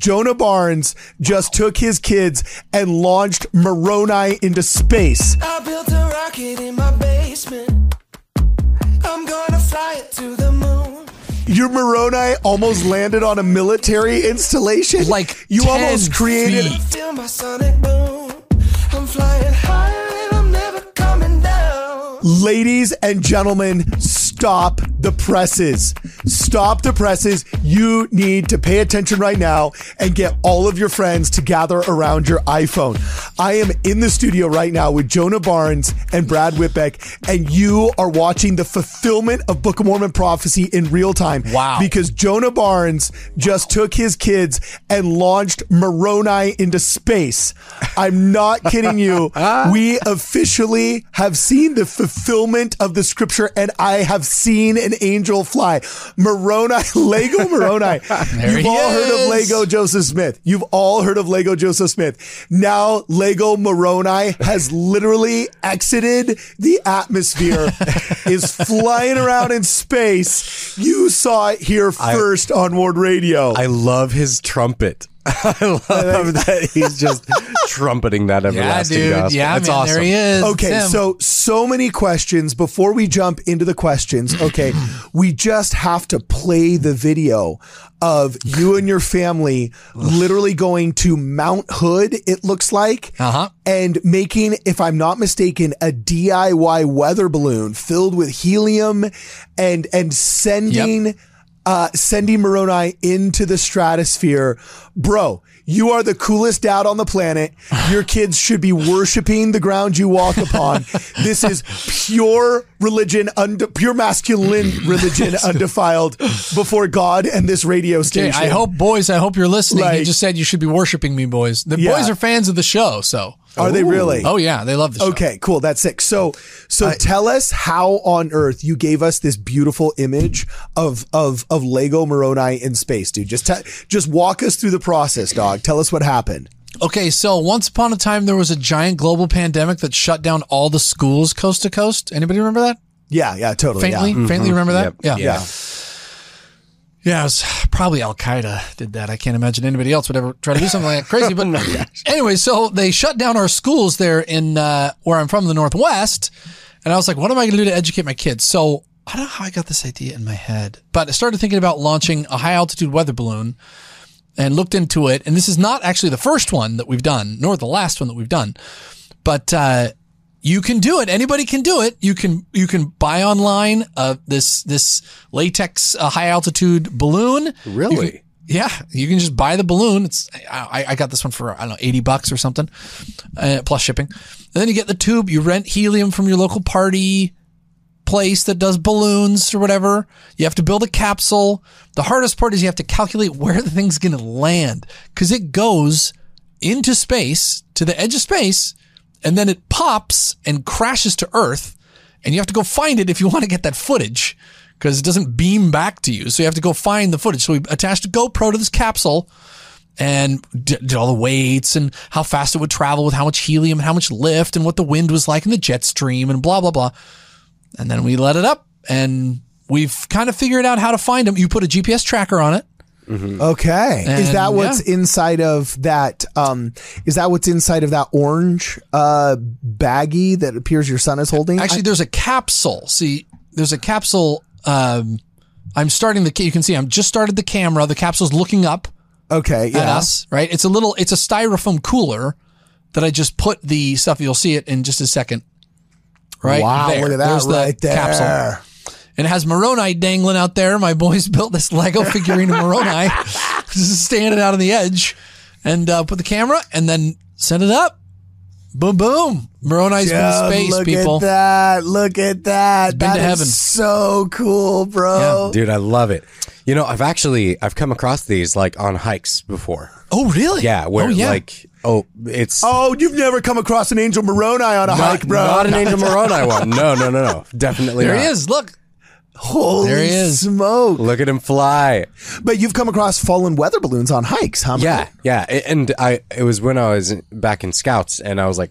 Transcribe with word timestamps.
Jonah 0.00 0.34
Barnes 0.34 0.94
just 1.20 1.52
took 1.52 1.76
his 1.76 1.98
kids 1.98 2.42
and 2.72 2.90
launched 2.90 3.46
Moroni 3.52 4.38
into 4.40 4.62
space. 4.62 5.36
I 5.42 5.60
built 5.60 5.88
a 5.88 6.10
rocket 6.14 6.58
in 6.58 6.74
my 6.74 6.90
basement. 6.92 7.94
I'm 9.04 9.26
gonna 9.26 9.58
fly 9.58 9.96
it 9.98 10.10
to 10.12 10.36
the 10.36 10.52
moon. 10.52 11.06
Your 11.46 11.68
Moroni 11.68 12.34
almost 12.44 12.86
landed 12.86 13.22
on 13.22 13.38
a 13.38 13.42
military 13.42 14.26
installation. 14.26 15.06
Like 15.06 15.36
you 15.50 15.60
10 15.64 15.70
almost 15.70 16.14
created. 16.14 16.64
feet. 16.64 16.80
Feel 16.80 17.12
my 17.12 17.26
sonic 17.26 17.78
boom. 17.82 18.32
I'm 18.92 19.06
flying 19.06 19.52
higher 19.52 20.24
and 20.24 20.32
I'm 20.34 20.50
never 20.50 20.80
coming 20.94 21.42
down. 21.42 22.20
Ladies 22.22 22.92
and 23.02 23.22
gentlemen, 23.22 23.84
stop 24.40 24.80
the 24.98 25.12
presses. 25.12 25.94
Stop 26.24 26.80
the 26.80 26.94
presses. 26.94 27.44
You 27.62 28.08
need 28.10 28.48
to 28.48 28.58
pay 28.58 28.78
attention 28.78 29.18
right 29.18 29.38
now 29.38 29.72
and 29.98 30.14
get 30.14 30.34
all 30.42 30.66
of 30.66 30.78
your 30.78 30.88
friends 30.88 31.28
to 31.30 31.42
gather 31.42 31.80
around 31.80 32.26
your 32.26 32.38
iPhone. 32.40 32.98
I 33.38 33.54
am 33.54 33.70
in 33.84 34.00
the 34.00 34.08
studio 34.08 34.46
right 34.46 34.72
now 34.72 34.92
with 34.92 35.10
Jonah 35.10 35.40
Barnes 35.40 35.92
and 36.12 36.26
Brad 36.26 36.54
Whitbeck, 36.54 37.28
and 37.28 37.50
you 37.50 37.92
are 37.98 38.08
watching 38.08 38.56
the 38.56 38.64
fulfillment 38.64 39.42
of 39.46 39.60
Book 39.60 39.78
of 39.78 39.84
Mormon 39.84 40.12
prophecy 40.12 40.70
in 40.72 40.86
real 40.86 41.12
time. 41.12 41.42
Wow. 41.46 41.78
Because 41.78 42.10
Jonah 42.10 42.50
Barnes 42.50 43.12
just 43.36 43.68
took 43.68 43.92
his 43.92 44.16
kids 44.16 44.78
and 44.88 45.12
launched 45.12 45.64
Moroni 45.68 46.54
into 46.58 46.78
space. 46.78 47.52
I'm 47.98 48.32
not 48.32 48.64
kidding 48.64 48.98
you. 48.98 49.32
we 49.70 49.98
officially 50.06 51.04
have 51.12 51.36
seen 51.36 51.74
the 51.74 51.84
fulfillment 51.84 52.76
of 52.80 52.94
the 52.94 53.04
scripture, 53.04 53.50
and 53.54 53.70
I 53.78 53.98
have 53.98 54.29
seen 54.30 54.78
an 54.78 54.94
angel 55.00 55.44
fly. 55.44 55.80
Moroni, 56.16 56.74
Lego 56.94 57.48
Moroni. 57.48 58.00
You've 58.34 58.66
all 58.66 58.90
heard 58.90 59.24
of. 59.24 59.30
Lego 59.30 59.64
Joseph 59.64 60.04
Smith. 60.04 60.40
You've 60.44 60.62
all 60.70 61.02
heard 61.02 61.18
of 61.18 61.28
Lego 61.28 61.54
Joseph 61.54 61.90
Smith. 61.90 62.46
Now, 62.50 63.04
Lego 63.08 63.56
Moroni 63.56 64.34
has 64.40 64.72
literally 64.72 65.48
exited 65.62 66.38
the 66.58 66.80
atmosphere, 66.84 67.70
is 68.26 68.54
flying 68.54 69.18
around 69.18 69.52
in 69.52 69.62
space. 69.62 70.76
You 70.78 71.10
saw 71.10 71.48
it 71.50 71.60
here 71.60 71.92
first 71.92 72.50
on 72.50 72.76
Ward 72.76 72.96
Radio. 72.96 73.52
I 73.52 73.66
love 73.66 74.12
his 74.12 74.40
trumpet. 74.40 75.06
I 75.26 75.54
love 75.60 76.32
that 76.46 76.70
he's 76.72 76.98
just 76.98 77.28
trumpeting 77.68 78.26
that 78.28 78.42
Yeah, 78.42 78.48
everlasting 78.48 78.96
dude. 78.98 79.12
gospel. 79.12 79.36
Yeah, 79.36 79.54
That's 79.54 79.68
man. 79.68 79.76
awesome. 79.76 79.94
There 79.94 80.02
he 80.02 80.12
is. 80.12 80.44
Okay, 80.44 80.76
It's 80.78 80.90
so 80.92 81.16
so 81.20 81.66
many 81.66 81.90
questions 81.90 82.54
before 82.54 82.92
we 82.94 83.06
jump 83.06 83.40
into 83.46 83.64
the 83.64 83.74
questions. 83.74 84.40
Okay, 84.40 84.72
we 85.12 85.32
just 85.32 85.74
have 85.74 86.08
to 86.08 86.20
play 86.20 86.76
the 86.76 86.94
video 86.94 87.58
of 88.02 88.36
you 88.46 88.76
and 88.76 88.88
your 88.88 88.98
family 89.00 89.72
literally 89.94 90.54
going 90.54 90.92
to 90.94 91.18
Mount 91.18 91.66
Hood. 91.70 92.14
It 92.26 92.42
looks 92.42 92.72
like, 92.72 93.12
Uh-huh. 93.18 93.50
and 93.66 93.98
making, 94.02 94.56
if 94.64 94.80
I'm 94.80 94.96
not 94.96 95.18
mistaken, 95.18 95.74
a 95.82 95.92
DIY 95.92 96.86
weather 96.86 97.28
balloon 97.28 97.74
filled 97.74 98.14
with 98.14 98.30
helium, 98.30 99.04
and 99.58 99.86
and 99.92 100.14
sending. 100.14 101.14
Uh, 101.66 101.88
sending 101.94 102.40
Moroni 102.40 102.96
into 103.02 103.44
the 103.44 103.58
stratosphere. 103.58 104.58
Bro, 104.96 105.42
you 105.66 105.90
are 105.90 106.02
the 106.02 106.14
coolest 106.14 106.62
dad 106.62 106.86
on 106.86 106.96
the 106.96 107.04
planet. 107.04 107.52
Your 107.90 108.02
kids 108.02 108.38
should 108.38 108.60
be 108.60 108.72
worshiping 108.72 109.52
the 109.52 109.60
ground 109.60 109.98
you 109.98 110.08
walk 110.08 110.36
upon. 110.36 110.84
This 111.22 111.44
is 111.44 111.62
pure 112.06 112.64
religion, 112.80 113.28
unde- 113.36 113.74
pure 113.74 113.94
masculine 113.94 114.70
religion, 114.86 115.34
undefiled 115.44 116.16
before 116.18 116.86
God 116.88 117.26
and 117.26 117.48
this 117.48 117.64
radio 117.64 117.98
Okay, 117.98 118.06
station. 118.08 118.42
I 118.42 118.48
hope, 118.48 118.72
boys, 118.72 119.10
I 119.10 119.18
hope 119.18 119.36
you're 119.36 119.48
listening. 119.48 119.84
he 119.92 120.04
just 120.04 120.20
said 120.20 120.36
you 120.38 120.44
should 120.44 120.60
be 120.60 120.66
worshiping 120.66 121.14
me, 121.14 121.26
boys. 121.26 121.64
The 121.64 121.78
Yeah. 121.80 121.92
boys 121.96 122.08
are 122.08 122.14
fans 122.14 122.48
of 122.48 122.54
the 122.56 122.62
show, 122.62 123.00
so. 123.00 123.34
Are 123.56 123.72
they 123.72 123.82
really? 123.82 124.22
Oh, 124.24 124.36
yeah, 124.36 124.62
they 124.62 124.76
love 124.76 124.94
the 124.94 125.00
show. 125.00 125.08
Okay, 125.08 125.36
cool. 125.42 125.58
That's 125.58 125.80
sick. 125.80 126.00
So, 126.00 126.32
so 126.68 126.92
tell 126.92 127.26
us 127.26 127.50
how 127.50 127.94
on 128.04 128.30
earth 128.32 128.62
you 128.62 128.76
gave 128.76 129.02
us 129.02 129.18
this 129.18 129.36
beautiful 129.36 129.92
image 129.98 130.46
of 130.76 131.04
of 131.12 131.44
of 131.50 131.64
Lego 131.64 132.06
Moroni 132.06 132.62
in 132.62 132.76
space, 132.76 133.10
dude. 133.10 133.26
Just 133.26 133.48
te- 133.48 133.62
just 133.88 134.06
walk 134.06 134.44
us 134.44 134.54
through 134.54 134.70
the 134.70 134.78
process, 134.78 135.32
dog. 135.32 135.62
Tell 135.62 135.80
us 135.80 135.90
what 135.90 136.02
happened. 136.02 136.48
Okay, 136.82 137.10
so 137.10 137.38
once 137.38 137.68
upon 137.68 137.92
a 137.92 137.96
time, 137.96 138.26
there 138.26 138.36
was 138.36 138.50
a 138.50 138.56
giant 138.56 138.96
global 138.96 139.26
pandemic 139.28 139.78
that 139.78 139.92
shut 139.94 140.22
down 140.22 140.42
all 140.42 140.70
the 140.70 140.78
schools 140.78 141.32
coast 141.32 141.62
to 141.62 141.70
coast. 141.70 142.12
Anybody 142.12 142.38
remember 142.38 142.60
that? 142.60 142.78
Yeah, 143.08 143.34
yeah, 143.36 143.54
totally. 143.54 143.90
Faintly, 143.90 144.12
Yeah. 144.12 144.26
faintly 144.28 144.50
remember 144.50 144.72
that? 144.74 144.84
Yep. 144.84 144.96
Yeah. 145.02 145.16
Yeah. 145.16 145.44
Yeah, 147.02 147.20
it 147.20 147.24
was 147.24 147.42
probably 147.70 148.02
Al 148.02 148.14
Qaeda 148.14 148.76
did 148.76 148.92
that. 148.92 149.08
I 149.08 149.16
can't 149.16 149.34
imagine 149.34 149.64
anybody 149.64 149.90
else 149.90 150.08
would 150.08 150.16
ever 150.16 150.34
try 150.42 150.52
to 150.54 150.60
do 150.60 150.68
something 150.68 150.86
like 150.86 151.04
that 151.04 151.08
crazy. 151.08 151.32
But 151.32 151.46
anyway, 152.06 152.36
so 152.36 152.68
they 152.68 152.90
shut 152.90 153.16
down 153.16 153.38
our 153.38 153.48
schools 153.48 153.96
there 153.96 154.20
in 154.20 154.58
uh, 154.58 154.92
where 155.02 155.18
I'm 155.18 155.26
from, 155.28 155.46
the 155.46 155.54
Northwest. 155.54 156.30
And 156.84 156.92
I 156.92 156.96
was 156.96 157.08
like, 157.08 157.16
what 157.16 157.30
am 157.30 157.38
I 157.38 157.46
going 157.46 157.52
to 157.52 157.56
do 157.56 157.64
to 157.64 157.74
educate 157.74 158.04
my 158.04 158.12
kids? 158.14 158.44
So 158.44 158.84
I 159.06 159.12
don't 159.16 159.22
know 159.24 159.28
how 159.30 159.46
I 159.46 159.50
got 159.50 159.66
this 159.66 159.86
idea 159.86 160.14
in 160.14 160.24
my 160.26 160.34
head, 160.34 160.78
but 160.92 161.08
I 161.08 161.12
started 161.12 161.38
thinking 161.40 161.58
about 161.58 161.78
launching 161.78 162.26
a 162.30 162.36
high 162.36 162.52
altitude 162.52 162.92
weather 162.92 163.14
balloon 163.14 163.56
and 164.36 164.54
looked 164.54 164.74
into 164.74 165.08
it. 165.08 165.22
And 165.26 165.36
this 165.36 165.48
is 165.48 165.58
not 165.58 165.84
actually 165.84 166.10
the 166.10 166.16
first 166.16 166.52
one 166.52 166.76
that 166.76 166.88
we've 166.88 167.02
done, 167.02 167.36
nor 167.40 167.56
the 167.56 167.66
last 167.66 168.00
one 168.00 168.08
that 168.08 168.14
we've 168.14 168.28
done, 168.28 168.54
but 169.24 169.52
uh, 169.52 169.88
you 170.40 170.60
can 170.60 170.78
do 170.78 171.00
it. 171.00 171.08
Anybody 171.08 171.44
can 171.44 171.62
do 171.62 171.82
it. 171.82 171.96
You 172.00 172.14
can 172.14 172.46
you 172.52 172.66
can 172.66 172.86
buy 172.86 173.22
online 173.22 173.84
uh, 173.96 174.16
this 174.26 174.62
this 174.62 175.02
latex 175.32 175.94
uh, 175.94 176.10
high 176.10 176.28
altitude 176.28 176.90
balloon. 176.90 177.52
Really? 177.66 178.22
Yeah, 178.46 178.70
you 178.90 179.06
can 179.06 179.18
just 179.20 179.36
buy 179.36 179.54
the 179.56 179.64
balloon. 179.64 180.04
It's 180.04 180.28
I, 180.50 180.84
I 180.88 180.94
got 180.96 181.10
this 181.10 181.22
one 181.22 181.30
for 181.30 181.52
I 181.52 181.60
don't 181.60 181.68
know 181.70 181.76
eighty 181.78 182.00
bucks 182.00 182.32
or 182.32 182.36
something, 182.36 182.68
uh, 183.36 183.62
plus 183.64 183.82
shipping. 183.82 184.06
And 184.06 184.60
then 184.60 184.68
you 184.68 184.74
get 184.74 184.88
the 184.88 184.94
tube. 184.94 185.30
You 185.30 185.40
rent 185.40 185.66
helium 185.66 186.10
from 186.10 186.26
your 186.26 186.36
local 186.36 186.60
party 186.60 187.32
place 188.10 188.42
that 188.42 188.58
does 188.58 188.76
balloons 188.76 189.54
or 189.54 189.60
whatever. 189.60 190.08
You 190.36 190.44
have 190.44 190.56
to 190.56 190.64
build 190.64 190.82
a 190.82 190.88
capsule. 190.88 191.62
The 191.94 192.02
hardest 192.02 192.36
part 192.36 192.52
is 192.52 192.60
you 192.60 192.66
have 192.66 192.74
to 192.74 192.82
calculate 192.82 193.36
where 193.36 193.62
the 193.62 193.70
thing's 193.70 193.98
going 193.98 194.16
to 194.18 194.22
land 194.22 194.84
because 195.14 195.30
it 195.30 195.52
goes 195.52 196.12
into 196.60 196.96
space 196.96 197.62
to 197.74 197.84
the 197.84 197.98
edge 197.98 198.14
of 198.16 198.20
space 198.20 198.74
and 199.22 199.38
then 199.38 199.48
it 199.48 199.68
pops 199.68 200.34
and 200.44 200.66
crashes 200.66 201.14
to 201.16 201.28
Earth. 201.32 201.76
And 202.24 202.34
you 202.34 202.40
have 202.40 202.48
to 202.48 202.52
go 202.52 202.64
find 202.64 202.98
it 202.98 203.08
if 203.08 203.20
you 203.20 203.28
want 203.32 203.44
to 203.44 203.48
get 203.48 203.62
that 203.62 203.76
footage 203.76 204.36
because 204.74 204.98
it 204.98 205.04
doesn't 205.04 205.36
beam 205.36 205.70
back 205.70 206.02
to 206.02 206.12
you. 206.12 206.30
So 206.30 206.42
you 206.42 206.46
have 206.48 206.54
to 206.56 206.60
go 206.60 206.72
find 206.72 207.12
the 207.12 207.18
footage. 207.18 207.42
So 207.42 207.52
we 207.52 207.60
attached 207.70 208.06
a 208.06 208.08
GoPro 208.08 208.50
to 208.50 208.58
this 208.58 208.68
capsule 208.68 209.30
and 210.00 210.44
did 210.64 210.94
all 210.94 211.06
the 211.06 211.20
weights 211.20 211.76
and 211.76 211.94
how 212.10 212.24
fast 212.24 212.56
it 212.56 212.58
would 212.58 212.70
travel 212.70 213.04
with 213.04 213.14
how 213.14 213.24
much 213.24 213.38
helium 213.38 213.78
and 213.78 213.86
how 213.86 213.92
much 213.92 214.10
lift 214.10 214.56
and 214.56 214.64
what 214.64 214.74
the 214.74 214.82
wind 214.82 215.12
was 215.12 215.28
like 215.28 215.44
in 215.44 215.52
the 215.52 215.58
jet 215.58 215.84
stream 215.84 216.28
and 216.28 216.42
blah, 216.42 216.60
blah, 216.60 216.72
blah. 216.72 216.90
And 217.78 217.90
then 217.90 218.02
we 218.02 218.16
let 218.16 218.36
it 218.36 218.44
up 218.44 218.66
and 218.88 219.40
we've 219.68 220.06
kind 220.08 220.28
of 220.28 220.36
figured 220.36 220.64
out 220.64 220.78
how 220.78 220.90
to 220.90 220.98
find 220.98 221.26
them. 221.26 221.36
You 221.36 221.48
put 221.48 221.64
a 221.64 221.68
GPS 221.68 222.04
tracker 222.04 222.40
on 222.40 222.54
it. 222.54 222.66
Okay. 223.10 224.04
is 224.20 224.32
that 224.32 224.54
what's 224.54 224.86
yeah. 224.86 224.94
inside 224.94 225.40
of 225.40 225.80
that? 225.82 226.24
Um, 226.36 226.74
is 227.06 227.16
that 227.16 227.30
what's 227.30 227.48
inside 227.48 227.82
of 227.82 227.90
that 227.90 228.06
orange 228.12 228.78
uh 228.92 229.34
baggie 229.66 230.38
that 230.38 230.56
appears 230.56 230.88
your 230.88 230.98
son 230.98 231.18
is 231.18 231.28
holding? 231.30 231.58
Actually, 231.58 231.82
there's 231.82 232.00
a 232.00 232.06
capsule. 232.06 232.86
See, 232.86 233.26
there's 233.52 233.72
a 233.72 233.78
capsule. 233.78 234.44
Um, 234.64 235.18
I'm 235.74 235.88
starting 235.88 236.24
the, 236.24 236.32
you 236.42 236.52
can 236.52 236.62
see 236.62 236.74
I'm 236.76 236.88
just 236.88 237.08
started 237.08 237.36
the 237.36 237.42
camera. 237.42 237.86
The 237.86 237.94
capsule's 237.94 238.32
looking 238.32 238.64
up 238.64 238.88
okay. 239.30 239.68
at 239.68 239.74
Yeah. 239.74 239.96
us, 239.96 240.26
right? 240.30 240.52
It's 240.52 240.64
a 240.64 240.68
little, 240.68 240.94
it's 240.98 241.12
a 241.12 241.16
styrofoam 241.16 241.82
cooler 241.82 242.36
that 242.92 243.04
I 243.04 243.10
just 243.10 243.36
put 243.36 243.60
the 243.62 243.96
stuff. 243.96 244.20
You'll 244.20 244.34
see 244.34 244.54
it 244.54 244.66
in 244.68 244.82
just 244.82 245.00
a 245.00 245.06
second. 245.06 245.42
Right. 246.42 246.62
Wow. 246.62 246.88
there. 246.88 247.02
Look 247.02 247.12
at 247.12 247.18
that 247.18 247.28
There's 247.30 247.46
the 247.46 247.52
right 247.52 247.80
there. 247.80 247.94
capsule. 247.94 248.64
And 249.16 249.26
it 249.26 249.28
has 249.28 249.46
Moroni 249.46 249.92
dangling 249.94 250.36
out 250.36 250.54
there. 250.54 250.78
My 250.78 250.94
boys 250.94 251.28
built 251.36 251.52
this 251.52 251.72
Lego 251.72 252.04
figurine 252.04 252.50
of 252.50 252.56
Moroni, 252.62 253.08
just 253.70 254.04
standing 254.06 254.40
out 254.40 254.54
on 254.54 254.60
the 254.60 254.72
edge, 254.72 255.16
and 255.64 255.88
uh, 255.90 256.04
put 256.04 256.16
the 256.18 256.24
camera 256.24 256.60
and 256.72 256.88
then 256.88 257.16
set 257.36 257.60
it 257.60 257.70
up. 257.70 257.98
Boom, 258.74 258.96
boom. 258.96 259.48
Moroni's 259.62 260.10
Yeah, 260.10 260.42
from 260.42 260.52
space, 260.52 260.70
look 260.70 260.84
people. 260.86 261.14
Look 261.14 261.22
at 261.24 261.26
that. 261.26 261.84
Look 261.84 262.18
at 262.18 262.44
that. 262.44 262.90
been 262.92 262.98
That 263.00 263.14
to 263.16 263.20
is 263.20 263.26
heaven. 263.26 263.46
so 263.46 264.28
cool, 264.30 264.86
bro. 264.86 265.50
Dude, 265.52 265.68
I 265.68 265.76
love 265.76 266.10
it. 266.10 266.24
You 266.64 266.74
know, 266.76 266.84
I've 266.84 267.00
actually 267.00 267.60
I've 267.60 267.74
come 267.74 267.90
across 267.90 268.24
these 268.24 268.54
like 268.54 268.78
on 268.78 268.94
hikes 268.94 269.42
before. 269.42 269.90
Oh, 270.12 270.30
really? 270.30 270.62
Yeah, 270.62 270.86
where 270.86 271.06
oh, 271.06 271.08
yeah. 271.08 271.28
like 271.30 271.66
oh, 271.84 272.06
it's 272.26 272.62
Oh, 272.64 272.94
you've 272.98 273.14
never 273.14 273.40
come 273.40 273.58
across 273.58 273.92
an 273.92 273.98
Angel 273.98 274.22
Moroni 274.22 274.64
on 274.64 274.88
a 274.88 274.92
not, 274.92 274.98
hike, 274.98 275.26
bro. 275.26 275.46
not 275.46 275.66
an 275.66 275.74
Angel 275.74 275.98
Moroni 275.98 276.46
one. 276.46 276.70
No, 276.70 276.94
no, 276.94 277.10
no, 277.10 277.24
no. 277.24 277.44
Definitely 277.56 278.04
there 278.04 278.14
not. 278.14 278.22
he 278.22 278.26
is. 278.28 278.48
Look. 278.48 278.72
Holy 279.36 279.88
There 279.88 280.02
he 280.04 280.10
is. 280.10 280.40
smoke. 280.40 280.98
Look 280.98 281.18
at 281.18 281.26
him 281.28 281.38
fly. 281.38 282.04
But 282.42 282.58
you've 282.58 282.74
come 282.74 282.90
across 282.90 283.24
fallen 283.24 283.56
weather 283.56 283.80
balloons 283.80 284.10
on 284.10 284.24
hikes, 284.24 284.62
huh? 284.62 284.76
Yeah, 284.80 285.08
yeah. 285.24 285.46
And 285.66 285.94
I 285.98 286.20
it 286.36 286.42
was 286.42 286.60
when 286.60 286.76
I 286.76 286.90
was 286.90 287.14
back 287.32 287.64
in 287.64 287.72
scouts 287.72 288.20
and 288.20 288.38
I 288.38 288.46
was 288.46 288.58
like, 288.58 288.70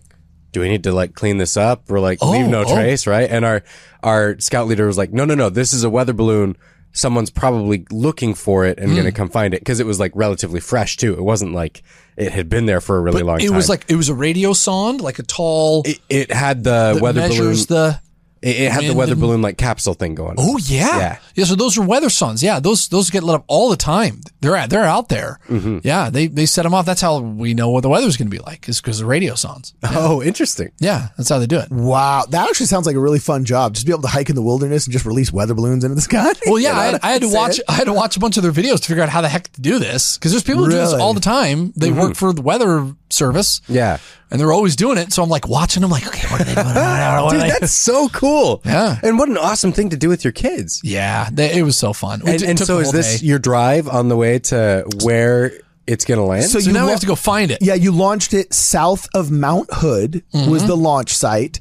do 0.51 0.59
we 0.61 0.69
need 0.69 0.83
to 0.83 0.91
like 0.91 1.15
clean 1.15 1.38
this 1.38 1.57
up 1.57 1.89
or 1.89 2.00
like 2.00 2.21
leave 2.21 2.47
no 2.47 2.59
oh, 2.59 2.65
oh. 2.67 2.75
trace, 2.75 3.07
right? 3.07 3.27
And 3.29 3.45
our 3.45 3.63
our 4.03 4.39
scout 4.39 4.67
leader 4.67 4.85
was 4.85 4.97
like, 4.97 5.11
no, 5.11 5.25
no, 5.25 5.33
no. 5.33 5.50
This 5.50 5.73
is 5.73 5.83
a 5.83 5.89
weather 5.89 6.13
balloon 6.13 6.56
someone's 6.91 7.30
probably 7.30 7.86
looking 7.91 8.33
for 8.33 8.65
it 8.65 8.77
and 8.80 8.89
Hmm. 8.89 8.95
going 8.95 9.06
to 9.06 9.12
come 9.12 9.30
find 9.30 9.53
it 9.53 9.62
because 9.62 9.80
it 9.80 9.86
was 9.86 10.00
like 10.00 10.12
relatively 10.15 10.59
fresh 10.59 10.97
too. 10.97 11.13
It 11.13 11.21
wasn't 11.24 11.53
like 11.53 11.83
it 12.18 12.31
had 12.31 12.50
been 12.50 12.65
there 12.65 12.81
for 12.81 12.97
a 12.97 13.00
really 13.01 13.24
long 13.24 13.38
it 13.38 13.45
time. 13.45 13.53
It 13.53 13.56
was 13.56 13.69
like 13.69 13.86
it 13.88 13.95
was 13.95 14.09
a 14.09 14.13
radio 14.15 14.53
sonde, 14.53 15.01
like 15.01 15.19
a 15.19 15.24
tall 15.24 15.83
it, 15.86 16.00
it 16.09 16.31
had 16.31 16.63
the 16.63 17.00
weather 17.01 17.27
balloon. 17.27 17.56
the. 17.68 18.01
It, 18.41 18.62
it 18.62 18.71
had 18.71 18.83
the 18.83 18.94
weather 18.94 19.13
and- 19.13 19.21
balloon 19.21 19.41
like 19.41 19.57
capsule 19.57 19.94
thing 19.94 20.15
going. 20.15 20.36
Oh 20.38 20.57
yeah. 20.57 20.97
Yeah. 20.97 21.19
yeah. 21.36 21.45
So 21.45 21.56
those 21.56 21.77
are 21.77 21.81
weather 21.83 22.07
sondes. 22.07 22.41
Yeah, 22.41 22.59
those 22.59 22.88
those 22.88 23.09
get 23.09 23.24
lit 23.24 23.36
up 23.36 23.44
all 23.47 23.69
the 23.69 23.75
time. 23.77 24.21
They're 24.41 24.56
at, 24.56 24.69
they're 24.69 24.83
out 24.86 25.09
there. 25.09 25.39
Mm-hmm. 25.50 25.80
Yeah, 25.83 26.09
they 26.09 26.27
they 26.27 26.45
set 26.45 26.63
them 26.63 26.74
off. 26.74 26.86
That's 26.86 27.01
how 27.01 27.19
we 27.19 27.53
know 27.53 27.69
what 27.69 27.81
the 27.81 27.89
weather's 27.89 28.15
going 28.18 28.30
to 28.30 28.36
be 28.36 28.41
like. 28.41 28.69
Is 28.69 28.80
because 28.81 29.00
the 29.00 29.06
radio 29.06 29.33
sondes. 29.33 29.74
Oh, 30.01 30.21
interesting. 30.24 30.71
Yeah, 30.80 31.09
that's 31.18 31.27
how 31.30 31.39
they 31.39 31.47
do 31.47 31.59
it. 31.59 31.69
Wow, 31.71 32.24
that 32.30 32.47
actually 32.50 32.68
sounds 32.68 32.86
like 32.88 32.95
a 32.95 33.00
really 33.00 33.19
fun 33.19 33.44
job. 33.44 33.74
Just 33.74 33.86
be 33.86 33.91
able 33.91 34.03
to 34.03 34.07
hike 34.07 34.30
in 34.30 34.36
the 34.36 34.42
wilderness 34.42 34.85
and 34.85 34.94
just 34.94 35.06
release 35.06 35.31
weather 35.33 35.53
balloons 35.53 35.83
into 35.83 35.95
the 35.95 36.01
sky. 36.09 36.31
Well, 36.45 36.59
yeah, 36.59 36.77
I, 36.77 36.85
had, 36.85 37.00
I 37.03 37.12
had 37.12 37.21
to 37.24 37.30
watch. 37.30 37.53
saying? 37.56 37.63
I 37.68 37.74
had 37.74 37.85
to 37.85 37.94
watch 37.94 38.15
a 38.15 38.19
bunch 38.19 38.38
of 38.38 38.44
their 38.44 38.51
videos 38.51 38.80
to 38.81 38.88
figure 38.88 39.03
out 39.03 39.09
how 39.09 39.21
the 39.21 39.27
heck 39.30 39.51
to 39.53 39.62
do 39.62 39.77
this 39.80 40.18
because 40.18 40.31
there's 40.31 40.44
people 40.44 40.63
who 40.63 40.71
do 40.71 40.77
this 40.77 40.94
all 40.94 41.13
the 41.13 41.19
time. 41.19 41.74
They 41.75 41.92
work 41.92 42.15
for 42.15 42.31
the 42.33 42.42
weather 42.42 42.95
service. 43.11 43.61
Yeah. 43.67 43.97
and 44.31 44.39
they're 44.39 44.51
always 44.51 44.75
doing 44.75 44.97
it. 44.97 45.11
So 45.11 45.23
I'm 45.23 45.29
like 45.29 45.47
watching 45.47 45.81
them, 45.81 45.89
like, 45.91 46.06
okay, 46.07 46.27
what 46.27 46.41
are 46.41 46.44
they 46.44 46.53
doing? 46.56 46.67
What 46.75 46.77
are 46.77 47.29
Dude, 47.31 47.41
they- 47.41 47.50
that's 47.50 47.71
so 47.71 48.07
cool. 48.09 48.61
Yeah. 48.65 48.97
And 49.03 49.17
what 49.17 49.27
an 49.29 49.38
awesome 49.38 49.71
thing 49.71 49.89
to 49.89 49.97
do 49.97 50.07
with 50.09 50.23
your 50.23 50.33
kids. 50.33 50.81
yeah, 50.83 51.29
they, 51.31 51.57
it 51.57 51.63
was 51.63 51.77
so 51.77 51.94
fun. 51.94 52.21
We 52.23 52.31
And, 52.31 52.39
t- 52.39 52.45
and 52.47 52.59
so 52.59 52.79
is 52.79 52.91
this 52.91 53.19
day. 53.19 53.25
your 53.27 53.39
drive 53.39 53.88
on 53.88 54.07
the 54.09 54.15
way 54.15 54.39
to 54.39 54.85
where 55.03 55.51
it's 55.88 56.06
going 56.06 56.19
to 56.19 56.23
land? 56.25 56.45
So 56.45 56.59
So 56.59 56.67
you 56.67 56.73
now 56.73 56.85
we 56.85 56.91
have 56.91 57.00
to 57.00 57.07
go 57.07 57.15
find 57.15 57.50
it. 57.51 57.57
Yeah, 57.61 57.73
you 57.73 57.91
launched 57.91 58.33
it 58.33 58.53
south 58.53 59.07
of 59.15 59.31
Mount 59.31 59.69
Hood 59.73 60.23
was 60.33 60.61
mm-hmm. 60.61 60.67
the 60.67 60.77
launch 60.77 61.15
site. 61.15 61.59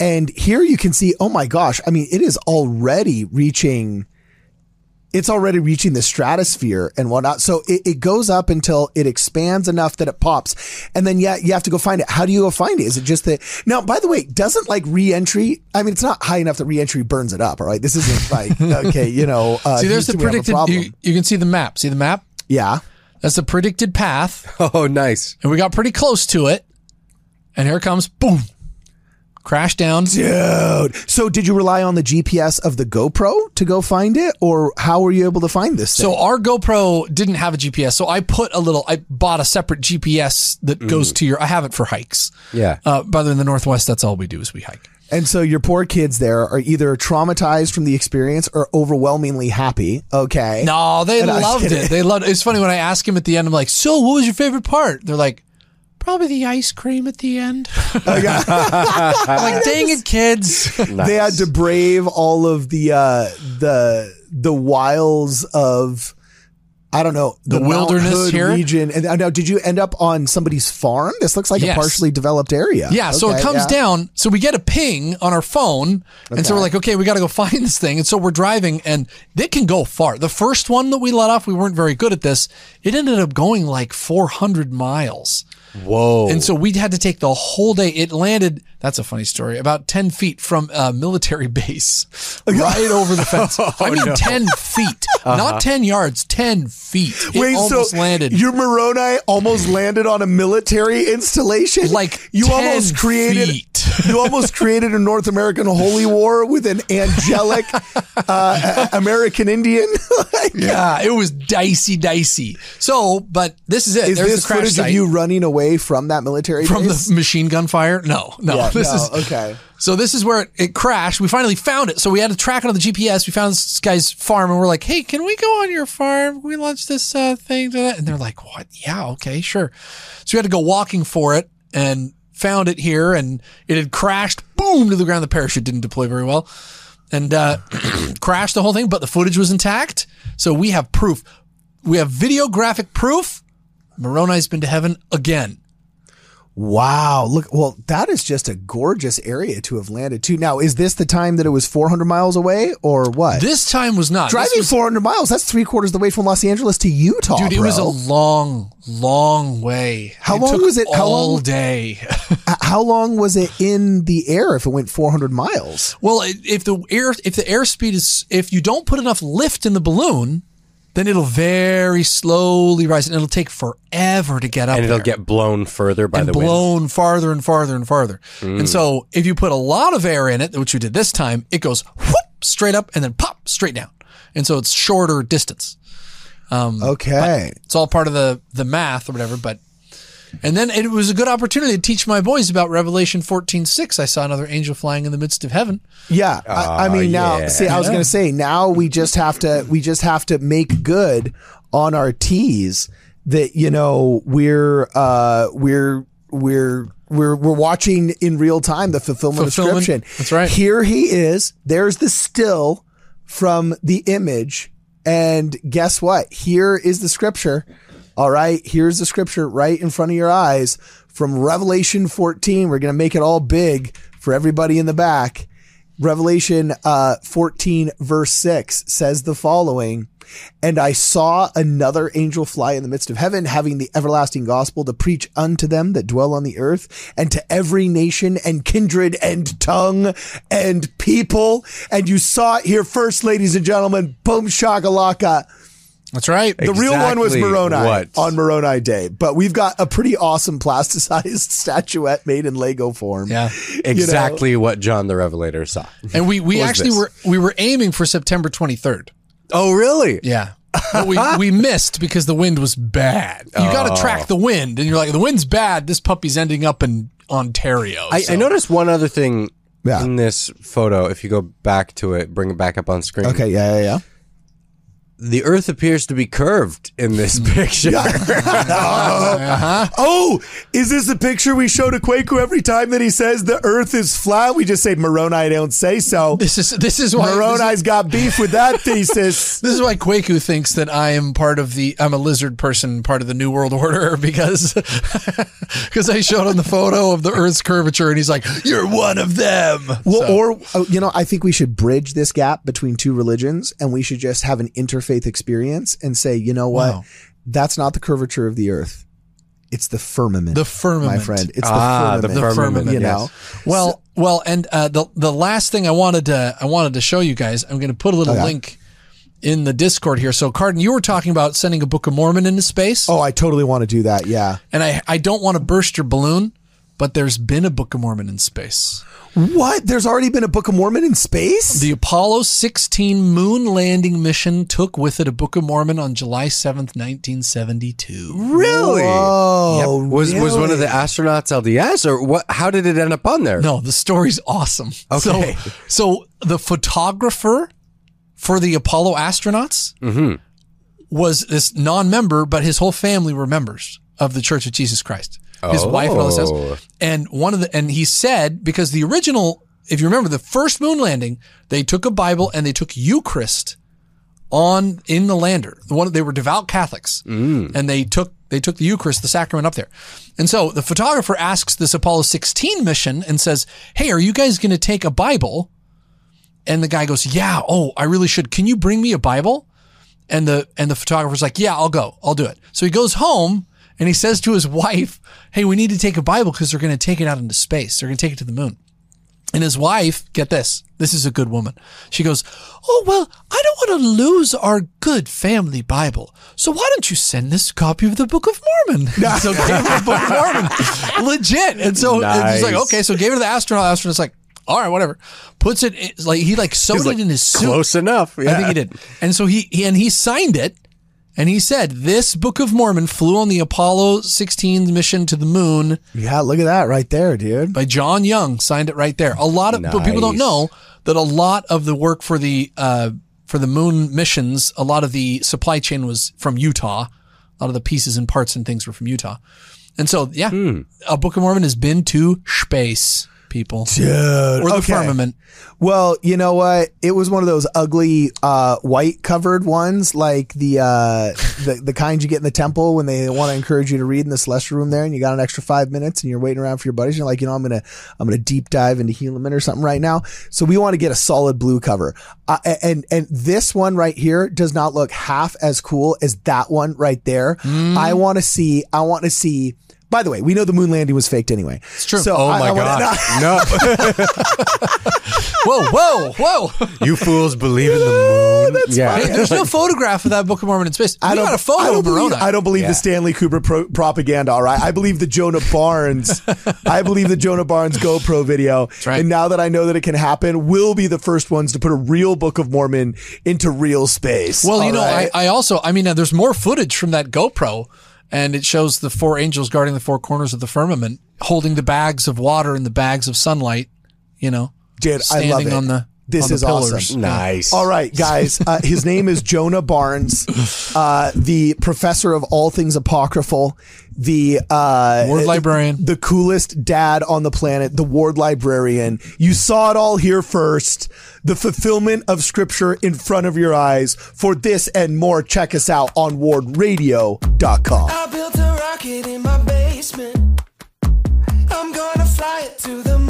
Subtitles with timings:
[0.00, 4.06] And here you can see, oh my gosh, I mean, it is already reaching
[5.12, 7.40] it's already reaching the stratosphere and whatnot.
[7.40, 10.88] So it, it goes up until it expands enough that it pops.
[10.94, 12.08] And then yeah, you have to go find it.
[12.08, 12.84] How do you go find it?
[12.84, 16.22] Is it just that now, by the way, doesn't like re-entry, I mean, it's not
[16.22, 17.60] high enough that re-entry burns it up.
[17.60, 17.82] All right.
[17.82, 20.52] This isn't like, okay, you know, uh, See, there's the Houston, we have a predicted.
[20.54, 20.78] problem.
[20.78, 21.78] You, you can see the map.
[21.78, 22.24] See the map?
[22.48, 22.78] yeah.
[23.20, 25.36] That's the predicted path, oh, nice.
[25.42, 26.64] and we got pretty close to it.
[27.54, 28.08] And here it comes.
[28.08, 28.38] Boom.
[29.42, 30.04] Crash down.
[30.04, 30.94] Dude.
[31.08, 34.72] So did you rely on the GPS of the GoPro to go find it or
[34.76, 36.04] how were you able to find this thing?
[36.04, 38.84] So our GoPro didn't have a GPS, so I put a little.
[38.86, 41.42] I bought a separate GPS that goes to your.
[41.42, 42.30] I have it for hikes.
[42.52, 42.78] Yeah.
[42.84, 44.88] Uh, brother in the Northwest, that's all we do is we hike.
[45.10, 50.02] and so your poor kids there are either traumatized from the experience or overwhelmingly happy.
[50.12, 50.62] Okay.
[50.66, 51.88] No, they And loved it.
[51.90, 52.28] They loved.
[52.28, 53.46] It's funny when I ask him at the end.
[53.48, 55.42] I'm like, "So, what was your favorite part?" They're like,
[56.00, 61.46] "Probably the ice cream at the end." I'm like, "Dang it, kids!" They had to
[61.46, 63.28] brave all of the uh
[63.60, 66.14] the the wiles of
[66.92, 68.48] I don't know The Mount wilderness Hood here?
[68.50, 68.90] region.
[68.90, 71.12] And now, did you end up on somebody's farm?
[71.20, 71.76] This looks like Yes.
[71.76, 72.88] a partially developed area.
[72.90, 73.66] Yeah, so it comes yeah.
[73.68, 74.10] down.
[74.14, 77.14] So we get a ping on our phone, and so we're like, okay, we got
[77.14, 77.98] to go find this thing.
[77.98, 79.06] And so we're driving, and
[79.36, 80.18] they can go far.
[80.18, 82.48] The first one that we let off, we weren't very good at this.
[82.82, 85.44] It ended up going like 400 miles.
[85.84, 86.28] Whoa.
[86.28, 87.88] And so we had to take the whole day.
[87.90, 93.14] It landed, that's a funny story, about 10 feet from a military base, right over
[93.14, 93.58] the fence.
[93.58, 97.14] I mean, 10 feet, not 10 yards, 10 feet.
[97.34, 98.32] It Wait, almost so landed.
[98.32, 101.90] your Moroni almost landed on a military installation?
[101.92, 103.86] Like you 10 almost created feet.
[104.06, 107.64] you almost created a North American holy war with an angelic
[108.28, 109.86] uh, American Indian.
[110.32, 112.56] Like, yeah, it was dicey, dicey.
[112.78, 114.08] So, but this is it.
[114.08, 114.88] Is There's this the footage site.
[114.88, 117.06] of you running away from that military from base?
[117.06, 118.02] the machine gun fire?
[118.02, 118.56] No, no.
[118.56, 119.56] Yeah, this no, is okay.
[119.78, 121.20] So this is where it, it crashed.
[121.20, 121.98] We finally found it.
[121.98, 123.26] So we had to track it on the GPS.
[123.26, 126.42] We found this guy's farm, and we're like, "Hey, can we go on your farm?
[126.42, 128.66] We launch this uh, thing?" to that?" And they're like, "What?
[128.70, 129.72] Yeah, okay, sure."
[130.24, 133.92] So we had to go walking for it, and found it here, and it had
[133.92, 135.22] crashed, boom, to the ground.
[135.22, 136.48] The parachute didn't deploy very well,
[137.12, 137.58] and uh,
[138.20, 138.88] crashed the whole thing.
[138.88, 141.22] But the footage was intact, so we have proof.
[141.82, 143.42] We have videographic proof.
[144.00, 145.58] Moroni's been to heaven again.
[146.56, 147.26] Wow.
[147.26, 150.36] Look, well, that is just a gorgeous area to have landed to.
[150.36, 153.40] Now, is this the time that it was 400 miles away or what?
[153.40, 154.30] This time was not.
[154.30, 157.36] Driving was- 400 miles, that's three quarters of the way from Los Angeles to Utah.
[157.38, 157.66] Dude, it bro.
[157.66, 160.16] was a long, long way.
[160.20, 160.88] How long took was it?
[160.92, 161.98] How all long- day.
[162.62, 165.96] How long was it in the air if it went 400 miles?
[166.00, 169.72] well, if the air, if the airspeed is, if you don't put enough lift in
[169.72, 170.42] the balloon,
[170.94, 174.76] then it'll very slowly rise, and it'll take forever to get up.
[174.76, 175.04] and it'll there.
[175.04, 176.46] get blown further by and the wind.
[176.46, 178.20] blown farther and farther and farther.
[178.40, 178.68] And mm.
[178.68, 181.46] so, if you put a lot of air in it, which we did this time,
[181.50, 183.90] it goes whoop, straight up and then pop straight down.
[184.34, 185.76] And so it's shorter distance.
[186.50, 187.52] Um, okay.
[187.64, 189.36] It's all part of the the math or whatever.
[189.36, 189.60] But
[190.42, 193.98] and then it was a good opportunity to teach my boys about Revelation fourteen six.
[193.98, 195.80] I saw another angel flying in the midst of heaven.
[196.08, 197.38] Yeah, I, I mean now.
[197.38, 197.48] yeah.
[197.48, 197.92] See, I was Yeah.
[197.92, 201.34] going to say now we just have to we just have to make good
[201.72, 202.88] on our tease
[203.26, 209.52] that you know we're uh we're we're we're we're watching in real time the fulfillment,
[209.52, 209.78] Fulfillment.
[209.78, 210.14] of scripture.
[210.18, 210.48] That's right.
[210.48, 211.52] Here he is.
[211.66, 212.84] There's the still
[213.26, 214.72] from the image,
[215.04, 216.32] and guess what?
[216.32, 217.66] Here is the scripture.
[218.20, 220.76] All right, here's the scripture right in front of your eyes
[221.08, 222.68] from Revelation 14.
[222.68, 225.48] We're going to make it all big for everybody in the back.
[225.98, 230.08] Revelation uh, 14, verse 6 says the following
[230.62, 234.84] And I saw another angel fly in the midst of heaven, having the everlasting gospel
[234.84, 239.16] to preach unto them that dwell on the earth, and to every nation and kindred
[239.22, 240.12] and tongue
[240.50, 241.64] and people.
[241.90, 244.16] And you saw it here first, ladies and gentlemen.
[244.24, 245.46] Boom shakalaka.
[246.12, 246.56] That's right.
[246.56, 248.08] The real one was Exactly Moroni what?
[248.18, 253.28] on Moroni Day, but we've got a pretty awesome plasticized statuette made in Lego form.
[253.30, 253.48] Yeah.
[253.84, 255.86] Exactly what John the Revelator saw.
[256.12, 256.98] And we, we actually this?
[256.98, 259.10] were we were aiming for September 23rd.
[259.52, 260.20] Oh, really?
[260.22, 260.54] Yeah.
[260.92, 263.46] But we, we missed because the wind was bad.
[263.46, 263.96] You got to Oh.
[264.00, 265.86] track the wind, and you're like, the wind's bad.
[265.88, 268.06] This puppy's ending up in Ontario.
[268.10, 269.50] I, So- I noticed one other thing
[269.84, 270.04] Yeah.
[270.04, 271.06] in this photo.
[271.06, 273.26] If you go back to it, bring it back up on screen.
[273.26, 273.98] Okay, yeah, yeah, yeah.
[275.22, 277.90] The Earth appears to be curved in this picture.
[280.02, 280.40] Oh,
[280.72, 283.94] is this the picture we show to Kwaku every time that he says the earth
[283.94, 284.54] is flat?
[284.54, 286.36] We just say Moroni don't say so.
[286.36, 289.60] This is this is why this is- Moroni's got beef with that thesis.
[289.60, 293.02] This is why Kwaku thinks that I am part of the I'm a lizard person,
[293.02, 297.30] part of the New World Order because because I showed him the photo of the
[297.32, 301.10] Earth's curvature and he's like, "You're one of them." Well, So- or uh, you know,
[301.14, 304.60] I think we should bridge this gap between two religions, and we should just have
[304.60, 304.68] an
[305.10, 307.04] interfaith experience and say, you know what, Wow.
[307.46, 309.04] that's not the curvature of the earth;
[309.70, 311.18] it's the firmament, The firmament.
[311.18, 311.50] my friend.
[311.54, 312.54] It's Ah, the the firmament.
[312.56, 313.02] firmament, you yes.
[313.02, 313.30] know.
[313.66, 317.20] Well, well, and uh, the the last thing I wanted to I wanted to show
[317.20, 318.44] you guys, I'm going to put a little Okay.
[318.44, 318.78] link
[319.42, 320.32] in the Discord here.
[320.32, 323.30] So, Cardon, you were talking about sending a Book of Mormon into space, Oh, I
[323.30, 324.26] totally want to do that.
[324.26, 324.58] Yeah.
[324.72, 326.52] and I I don't want to burst your balloon,
[327.00, 329.02] but there's been a Book of Mormon in space.
[329.32, 329.86] What?
[329.86, 331.80] There's already been a Book of Mormon in space?
[331.80, 336.48] The Apollo 16 moon landing mission took with it a Book of Mormon on July
[336.48, 338.34] 7th, 1972.
[338.36, 339.00] really?
[339.02, 342.44] Oh, Was was one of the astronauts LDS or what?
[342.50, 343.62] How did it end up on there?
[343.62, 344.90] No, the story's awesome.
[345.10, 345.54] Okay.
[345.54, 347.70] So, so the photographer
[348.34, 350.34] for the Apollo astronauts mm-hmm.
[351.08, 355.40] was this non-member, but his whole family were members of the Church of Jesus Christ.
[355.70, 356.66] His wife and all this Oh.
[356.74, 356.88] stuff.
[357.00, 360.80] And one of the and he said because the original, if you remember the first
[360.80, 361.38] moon landing,
[361.68, 363.76] they took a Bible and they took Eucharist
[364.50, 365.78] on in the lander.
[365.86, 367.74] The one they were devout Catholics, mm.
[367.74, 369.88] and they took they took the Eucharist, the sacrament, up there.
[370.36, 374.58] And so the photographer asks this Apollo 16 mission and says, "Hey, are you guys
[374.58, 375.70] going to take a Bible?"
[376.66, 377.60] And the guy goes, "Yeah.
[377.68, 378.50] Oh, I really should.
[378.50, 379.66] Can you bring me a Bible?"
[380.28, 382.18] And the and the photographer's like, "Yeah, I'll go.
[382.22, 383.66] I'll do it." So he goes home
[384.00, 385.20] and he says to his wife,
[385.52, 387.54] "Hey, we need to take a Bible because they're going to take it out into
[387.54, 388.00] space.
[388.00, 388.78] They're going to take it to the moon."
[389.52, 391.74] And his wife, get this, this is a good woman.
[392.10, 392.44] She goes,
[392.88, 396.32] Oh, well, I don't want to lose our good family Bible.
[396.54, 399.08] So why don't you send this copy of the Book of Mormon?
[399.40, 401.26] so gave her the Book of Mormon.
[401.26, 401.80] Legit.
[401.80, 403.86] And so and she's like, okay, so gave her the astronaut.
[403.86, 404.34] Astronaut's like,
[404.68, 405.18] all right, whatever.
[405.58, 407.66] Puts it, in, like, he like sewed He's like, it in his suit.
[407.66, 408.36] Close enough.
[408.38, 408.52] Yeah.
[408.52, 408.92] I think he did.
[409.20, 410.76] And so he, he and he signed it.
[411.36, 415.46] And he said, This Book of Mormon flew on the Apollo 16 mission to the
[415.46, 417.72] moon Yeah, look at that right there, dude.
[417.72, 418.58] by John Young.
[418.60, 419.34] Signed it right there.
[419.38, 420.68] A lot of but people don't know
[421.04, 423.10] that a lot of the work for the uh,
[423.46, 427.06] for the moon missions, a lot of the supply chain was from Utah.
[427.58, 429.36] A lot of the pieces and parts and things were from Utah.
[429.98, 430.50] And so, yeah,
[431.08, 434.08] a Book of Mormon has been to space, people, Dude.
[434.62, 434.92] or the okay.
[434.94, 435.34] firmament.
[435.78, 436.90] Well, you know what?
[437.02, 441.32] It was one of those ugly uh, white covered ones, like the, uh,
[441.64, 444.04] the the kind you get in the temple when they want to encourage you to
[444.04, 446.38] read in the celestial room there, and you got an extra five minutes, and you're
[446.38, 447.14] waiting around for your buddies.
[447.14, 447.82] And you're like, you know, I'm gonna
[448.18, 450.22] I'm gonna deep dive into Helaman or something right now.
[450.50, 452.14] So we want to get a solid blue cover,
[452.48, 456.70] uh, and and this one right here does not look half as cool as that
[456.70, 457.56] one right there.
[457.64, 458.84] I want to see.
[458.92, 459.74] I want to see.
[460.10, 461.80] By the way, we know the moon landing was faked anyway.
[461.94, 462.18] It's true.
[462.18, 463.18] So Oh I- my I wanna- god!
[463.40, 463.60] No,
[465.64, 466.86] Whoa, whoa, whoa!
[467.04, 468.82] you fools believe in the moon.
[468.88, 471.16] yeah, Hey, there's no photograph of that Book of Mormon in space.
[471.22, 472.42] I we don't, got a photo I don't of believe, Moroni.
[472.42, 472.88] I don't believe Yeah.
[472.88, 474.52] the Stanley Kubrick pro- propaganda.
[474.52, 476.42] All right, I believe the Jonah Barnes.
[476.86, 478.88] I believe the Jonah Barnes GoPro video.
[479.06, 479.20] right.
[479.20, 481.78] And now that I know that it can happen, we'll be the first ones to
[481.78, 483.14] put a real Book of Mormon
[483.44, 484.64] into real space.
[484.64, 485.30] Well, you know, right?
[485.34, 487.86] I, I also, I mean, there's more footage from that GoPro,
[488.30, 491.82] and it shows the four angels guarding the four corners of the firmament, holding the
[491.82, 493.88] bags of water and the bags of sunlight.
[494.38, 495.72] You know, Dude, I standing love it.
[495.72, 496.92] on the This is pillars.
[496.92, 497.20] awesome.
[497.20, 497.72] nice.
[497.72, 498.60] All right, guys.
[498.66, 500.46] Uh, his name is Jonah Barnes,
[500.96, 503.76] uh, the professor of all things apocryphal,
[504.16, 506.04] the uh, Ward librarian.
[506.04, 509.18] the coolest dad on the planet, the ward librarian.
[509.38, 511.10] You saw it all here first.
[511.42, 514.14] The fulfillment of scripture in front of your eyes.
[514.14, 518.10] For this and more, check us out on wardradio.com.
[518.12, 520.36] I built a rocket in my basement.
[521.70, 523.29] I'm gonna fly it to the moon.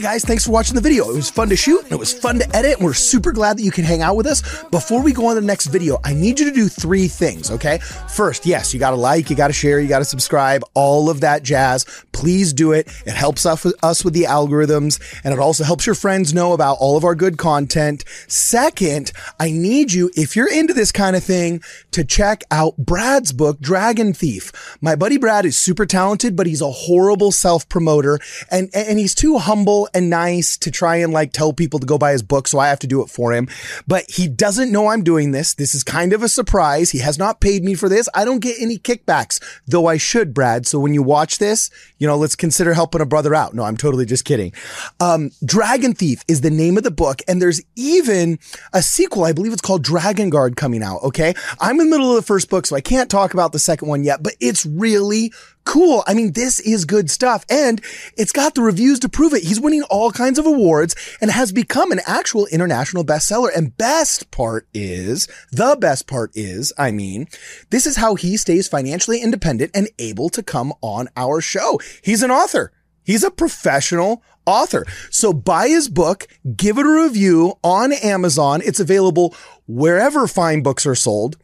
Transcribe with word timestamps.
Guys, 0.00 0.24
thanks 0.24 0.46
for 0.46 0.52
watching 0.52 0.74
the 0.74 0.80
video. 0.80 1.10
It 1.10 1.14
was 1.14 1.28
fun 1.28 1.50
to 1.50 1.56
shoot 1.56 1.82
and 1.82 1.92
it 1.92 1.98
was 1.98 2.10
fun 2.10 2.38
to 2.38 2.56
edit. 2.56 2.78
And 2.78 2.86
we're 2.86 2.94
super 2.94 3.32
glad 3.32 3.58
that 3.58 3.62
you 3.62 3.70
can 3.70 3.84
hang 3.84 4.00
out 4.00 4.16
with 4.16 4.26
us. 4.26 4.64
Before 4.70 5.02
we 5.02 5.12
go 5.12 5.26
on 5.26 5.34
to 5.34 5.42
the 5.42 5.46
next 5.46 5.66
video, 5.66 5.98
I 6.02 6.14
need 6.14 6.40
you 6.40 6.48
to 6.48 6.54
do 6.54 6.68
three 6.68 7.06
things, 7.06 7.50
okay? 7.50 7.78
First, 8.08 8.46
yes, 8.46 8.72
you 8.72 8.80
gotta 8.80 8.96
like, 8.96 9.28
you 9.28 9.36
gotta 9.36 9.52
share, 9.52 9.78
you 9.78 9.88
gotta 9.88 10.06
subscribe, 10.06 10.62
all 10.72 11.10
of 11.10 11.20
that 11.20 11.42
jazz. 11.42 11.84
Please 12.12 12.54
do 12.54 12.72
it. 12.72 12.88
It 13.04 13.12
helps 13.12 13.44
us 13.44 13.62
with, 13.62 13.84
us 13.84 14.02
with 14.02 14.14
the 14.14 14.22
algorithms 14.22 15.00
and 15.22 15.34
it 15.34 15.38
also 15.38 15.64
helps 15.64 15.84
your 15.84 15.94
friends 15.94 16.32
know 16.32 16.54
about 16.54 16.78
all 16.80 16.96
of 16.96 17.04
our 17.04 17.14
good 17.14 17.36
content. 17.36 18.04
Second, 18.26 19.12
I 19.38 19.50
need 19.50 19.92
you, 19.92 20.10
if 20.16 20.34
you're 20.34 20.50
into 20.50 20.72
this 20.72 20.92
kind 20.92 21.14
of 21.14 21.22
thing, 21.22 21.60
to 21.90 22.04
check 22.04 22.42
out 22.50 22.74
Brad's 22.78 23.32
book, 23.32 23.60
Dragon 23.60 24.14
Thief. 24.14 24.78
My 24.80 24.96
buddy 24.96 25.18
Brad 25.18 25.44
is 25.44 25.58
super 25.58 25.84
talented, 25.84 26.36
but 26.36 26.46
he's 26.46 26.62
a 26.62 26.70
horrible 26.70 27.32
self 27.32 27.68
promoter 27.68 28.18
and, 28.50 28.70
and 28.72 28.98
he's 28.98 29.14
too 29.14 29.36
humble 29.36 29.89
and 29.94 30.10
nice 30.10 30.56
to 30.58 30.70
try 30.70 30.96
and 30.96 31.12
like 31.12 31.32
tell 31.32 31.52
people 31.52 31.78
to 31.80 31.86
go 31.86 31.98
buy 31.98 32.12
his 32.12 32.22
book. 32.22 32.48
So 32.48 32.58
I 32.58 32.68
have 32.68 32.78
to 32.80 32.86
do 32.86 33.02
it 33.02 33.10
for 33.10 33.32
him, 33.32 33.48
but 33.86 34.08
he 34.10 34.28
doesn't 34.28 34.72
know 34.72 34.88
I'm 34.88 35.02
doing 35.02 35.32
this. 35.32 35.54
This 35.54 35.74
is 35.74 35.82
kind 35.82 36.12
of 36.12 36.22
a 36.22 36.28
surprise. 36.28 36.90
He 36.90 36.98
has 36.98 37.18
not 37.18 37.40
paid 37.40 37.64
me 37.64 37.74
for 37.74 37.88
this. 37.88 38.08
I 38.14 38.24
don't 38.24 38.40
get 38.40 38.60
any 38.60 38.78
kickbacks, 38.78 39.42
though 39.66 39.86
I 39.86 39.96
should, 39.96 40.34
Brad. 40.34 40.66
So 40.66 40.78
when 40.78 40.94
you 40.94 41.02
watch 41.02 41.38
this, 41.38 41.70
you 41.98 42.06
know, 42.06 42.16
let's 42.16 42.36
consider 42.36 42.74
helping 42.74 43.00
a 43.00 43.06
brother 43.06 43.34
out. 43.34 43.54
No, 43.54 43.64
I'm 43.64 43.76
totally 43.76 44.06
just 44.06 44.24
kidding. 44.24 44.52
Um, 45.00 45.30
Dragon 45.44 45.94
Thief 45.94 46.24
is 46.28 46.40
the 46.40 46.50
name 46.50 46.76
of 46.76 46.82
the 46.82 46.90
book. 46.90 47.22
And 47.28 47.40
there's 47.40 47.60
even 47.76 48.38
a 48.72 48.82
sequel. 48.82 49.24
I 49.24 49.32
believe 49.32 49.52
it's 49.52 49.62
called 49.62 49.82
Dragon 49.82 50.30
Guard 50.30 50.56
coming 50.56 50.82
out. 50.82 51.02
Okay. 51.02 51.34
I'm 51.60 51.78
in 51.80 51.90
the 51.90 51.96
middle 51.96 52.10
of 52.10 52.16
the 52.16 52.26
first 52.26 52.48
book, 52.50 52.66
so 52.66 52.76
I 52.76 52.80
can't 52.80 53.10
talk 53.10 53.34
about 53.34 53.52
the 53.52 53.58
second 53.58 53.88
one 53.88 54.04
yet, 54.04 54.22
but 54.22 54.34
it's 54.40 54.64
really 54.66 55.32
cool. 55.64 56.02
I 56.06 56.14
mean, 56.14 56.32
this 56.32 56.60
is 56.60 56.84
good 56.84 57.10
stuff 57.10 57.44
and 57.50 57.80
it's 58.16 58.32
got 58.32 58.54
the 58.54 58.62
reviews 58.62 58.98
to 59.00 59.08
prove 59.08 59.32
it. 59.32 59.44
He's 59.44 59.60
winning 59.60 59.82
all 59.84 60.10
kinds 60.10 60.38
of 60.38 60.46
awards 60.46 60.94
and 61.20 61.30
has 61.30 61.52
become 61.52 61.92
an 61.92 62.00
actual 62.06 62.46
international 62.46 63.04
bestseller. 63.04 63.50
And 63.54 63.76
best 63.76 64.30
part 64.30 64.66
is, 64.74 65.28
the 65.52 65.76
best 65.80 66.06
part 66.06 66.32
is, 66.34 66.72
I 66.78 66.90
mean, 66.90 67.28
this 67.70 67.86
is 67.86 67.96
how 67.96 68.14
he 68.14 68.36
stays 68.36 68.68
financially 68.68 69.20
independent 69.20 69.70
and 69.74 69.88
able 69.98 70.28
to 70.30 70.42
come 70.42 70.72
on 70.80 71.08
our 71.16 71.40
show. 71.40 71.78
He's 72.02 72.22
an 72.22 72.30
author. 72.30 72.72
He's 73.04 73.24
a 73.24 73.30
professional 73.30 74.22
author. 74.46 74.84
So 75.10 75.32
buy 75.32 75.68
his 75.68 75.88
book, 75.88 76.26
give 76.56 76.78
it 76.78 76.86
a 76.86 77.02
review 77.02 77.54
on 77.62 77.92
Amazon. 77.92 78.60
It's 78.64 78.80
available 78.80 79.34
wherever 79.66 80.26
fine 80.26 80.62
books 80.62 80.86
are 80.86 80.94
sold 80.94 81.36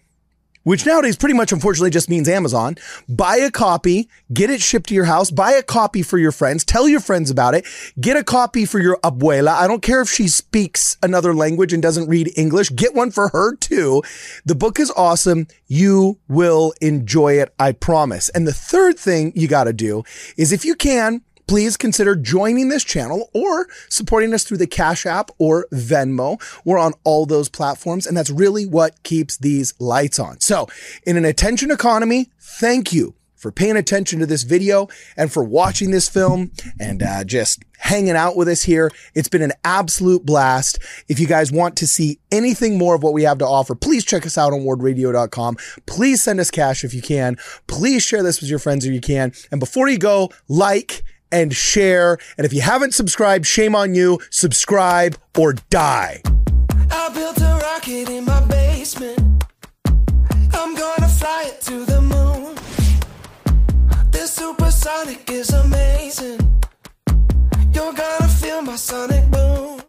which 0.66 0.84
nowadays 0.84 1.16
pretty 1.16 1.32
much 1.32 1.52
unfortunately 1.52 1.90
just 1.90 2.10
means 2.10 2.28
Amazon. 2.28 2.74
Buy 3.08 3.36
a 3.36 3.52
copy, 3.52 4.08
get 4.32 4.50
it 4.50 4.60
shipped 4.60 4.88
to 4.88 4.96
your 4.96 5.04
house, 5.04 5.30
buy 5.30 5.52
a 5.52 5.62
copy 5.62 6.02
for 6.02 6.18
your 6.18 6.32
friends, 6.32 6.64
tell 6.64 6.88
your 6.88 6.98
friends 6.98 7.30
about 7.30 7.54
it, 7.54 7.64
get 8.00 8.16
a 8.16 8.24
copy 8.24 8.64
for 8.64 8.80
your 8.80 8.98
abuela. 9.04 9.50
I 9.50 9.68
don't 9.68 9.80
care 9.80 10.00
if 10.00 10.08
she 10.08 10.26
speaks 10.26 10.96
another 11.04 11.32
language 11.32 11.72
and 11.72 11.80
doesn't 11.80 12.08
read 12.08 12.32
English, 12.36 12.70
get 12.70 12.96
one 12.96 13.12
for 13.12 13.28
her 13.28 13.54
too. 13.54 14.02
The 14.44 14.56
book 14.56 14.80
is 14.80 14.90
awesome. 14.96 15.46
You 15.68 16.18
will 16.26 16.74
enjoy 16.80 17.34
it. 17.34 17.54
I 17.60 17.70
promise. 17.70 18.28
And 18.30 18.44
the 18.44 18.52
third 18.52 18.98
thing 18.98 19.32
you 19.36 19.46
got 19.46 19.64
to 19.64 19.72
do 19.72 20.02
is 20.36 20.52
if 20.52 20.64
you 20.64 20.74
can, 20.74 21.22
please 21.46 21.76
consider 21.76 22.16
joining 22.16 22.68
this 22.68 22.84
channel 22.84 23.30
or 23.34 23.66
supporting 23.88 24.34
us 24.34 24.44
through 24.44 24.58
the 24.58 24.66
Cash 24.66 25.06
App 25.06 25.30
or 25.38 25.66
Venmo. 25.72 26.40
We're 26.64 26.78
on 26.78 26.94
all 27.04 27.26
those 27.26 27.48
platforms, 27.48 28.06
and 28.06 28.16
that's 28.16 28.30
really 28.30 28.66
what 28.66 29.02
keeps 29.02 29.36
these 29.36 29.74
lights 29.78 30.18
on. 30.18 30.40
So, 30.40 30.68
in 31.04 31.16
an 31.16 31.24
attention 31.24 31.70
economy, 31.70 32.30
thank 32.38 32.92
you 32.92 33.14
for 33.36 33.52
paying 33.52 33.76
attention 33.76 34.18
to 34.18 34.26
this 34.26 34.42
video 34.42 34.88
and 35.16 35.30
for 35.30 35.44
watching 35.44 35.90
this 35.90 36.08
film 36.08 36.50
and 36.80 37.02
uh, 37.02 37.22
just 37.22 37.62
hanging 37.78 38.16
out 38.16 38.36
with 38.36 38.48
us 38.48 38.62
here. 38.62 38.90
It's 39.14 39.28
been 39.28 39.42
an 39.42 39.52
absolute 39.62 40.24
blast. 40.24 40.78
If 41.08 41.20
you 41.20 41.26
guys 41.26 41.52
want 41.52 41.76
to 41.76 41.86
see 41.86 42.18
anything 42.32 42.78
more 42.78 42.94
of 42.94 43.02
what 43.02 43.12
we 43.12 43.22
have 43.24 43.38
to 43.38 43.46
offer, 43.46 43.74
please 43.74 44.04
check 44.04 44.26
us 44.26 44.38
out 44.38 44.52
on 44.52 44.60
wardradio.com. 44.60 45.56
Please 45.84 46.22
send 46.22 46.40
us 46.40 46.50
cash 46.50 46.82
if 46.82 46.94
you 46.94 47.02
can. 47.02 47.36
Please 47.66 48.02
share 48.02 48.22
this 48.22 48.40
with 48.40 48.50
your 48.50 48.58
friends 48.58 48.84
if 48.84 48.92
you 48.92 49.00
can. 49.00 49.32
And 49.50 49.60
before 49.60 49.88
you 49.88 49.98
go, 49.98 50.30
like, 50.48 51.04
and 51.32 51.54
share. 51.54 52.18
And 52.36 52.44
if 52.44 52.52
you 52.52 52.60
haven't 52.60 52.94
subscribed, 52.94 53.46
shame 53.46 53.74
on 53.74 53.94
you. 53.94 54.20
Subscribe 54.30 55.16
or 55.36 55.54
die. 55.70 56.22
I 56.90 57.10
built 57.14 57.38
a 57.38 57.60
rocket 57.62 58.08
in 58.10 58.24
my 58.24 58.44
basement. 58.46 59.18
I'm 60.54 60.74
gonna 60.74 61.08
fly 61.08 61.44
it 61.48 61.60
to 61.62 61.84
the 61.84 62.00
moon. 62.00 62.56
This 64.10 64.32
supersonic 64.32 65.30
is 65.30 65.50
amazing. 65.50 66.40
You're 67.72 67.92
gonna 67.92 68.28
feel 68.28 68.62
my 68.62 68.76
sonic 68.76 69.30
boom. 69.30 69.80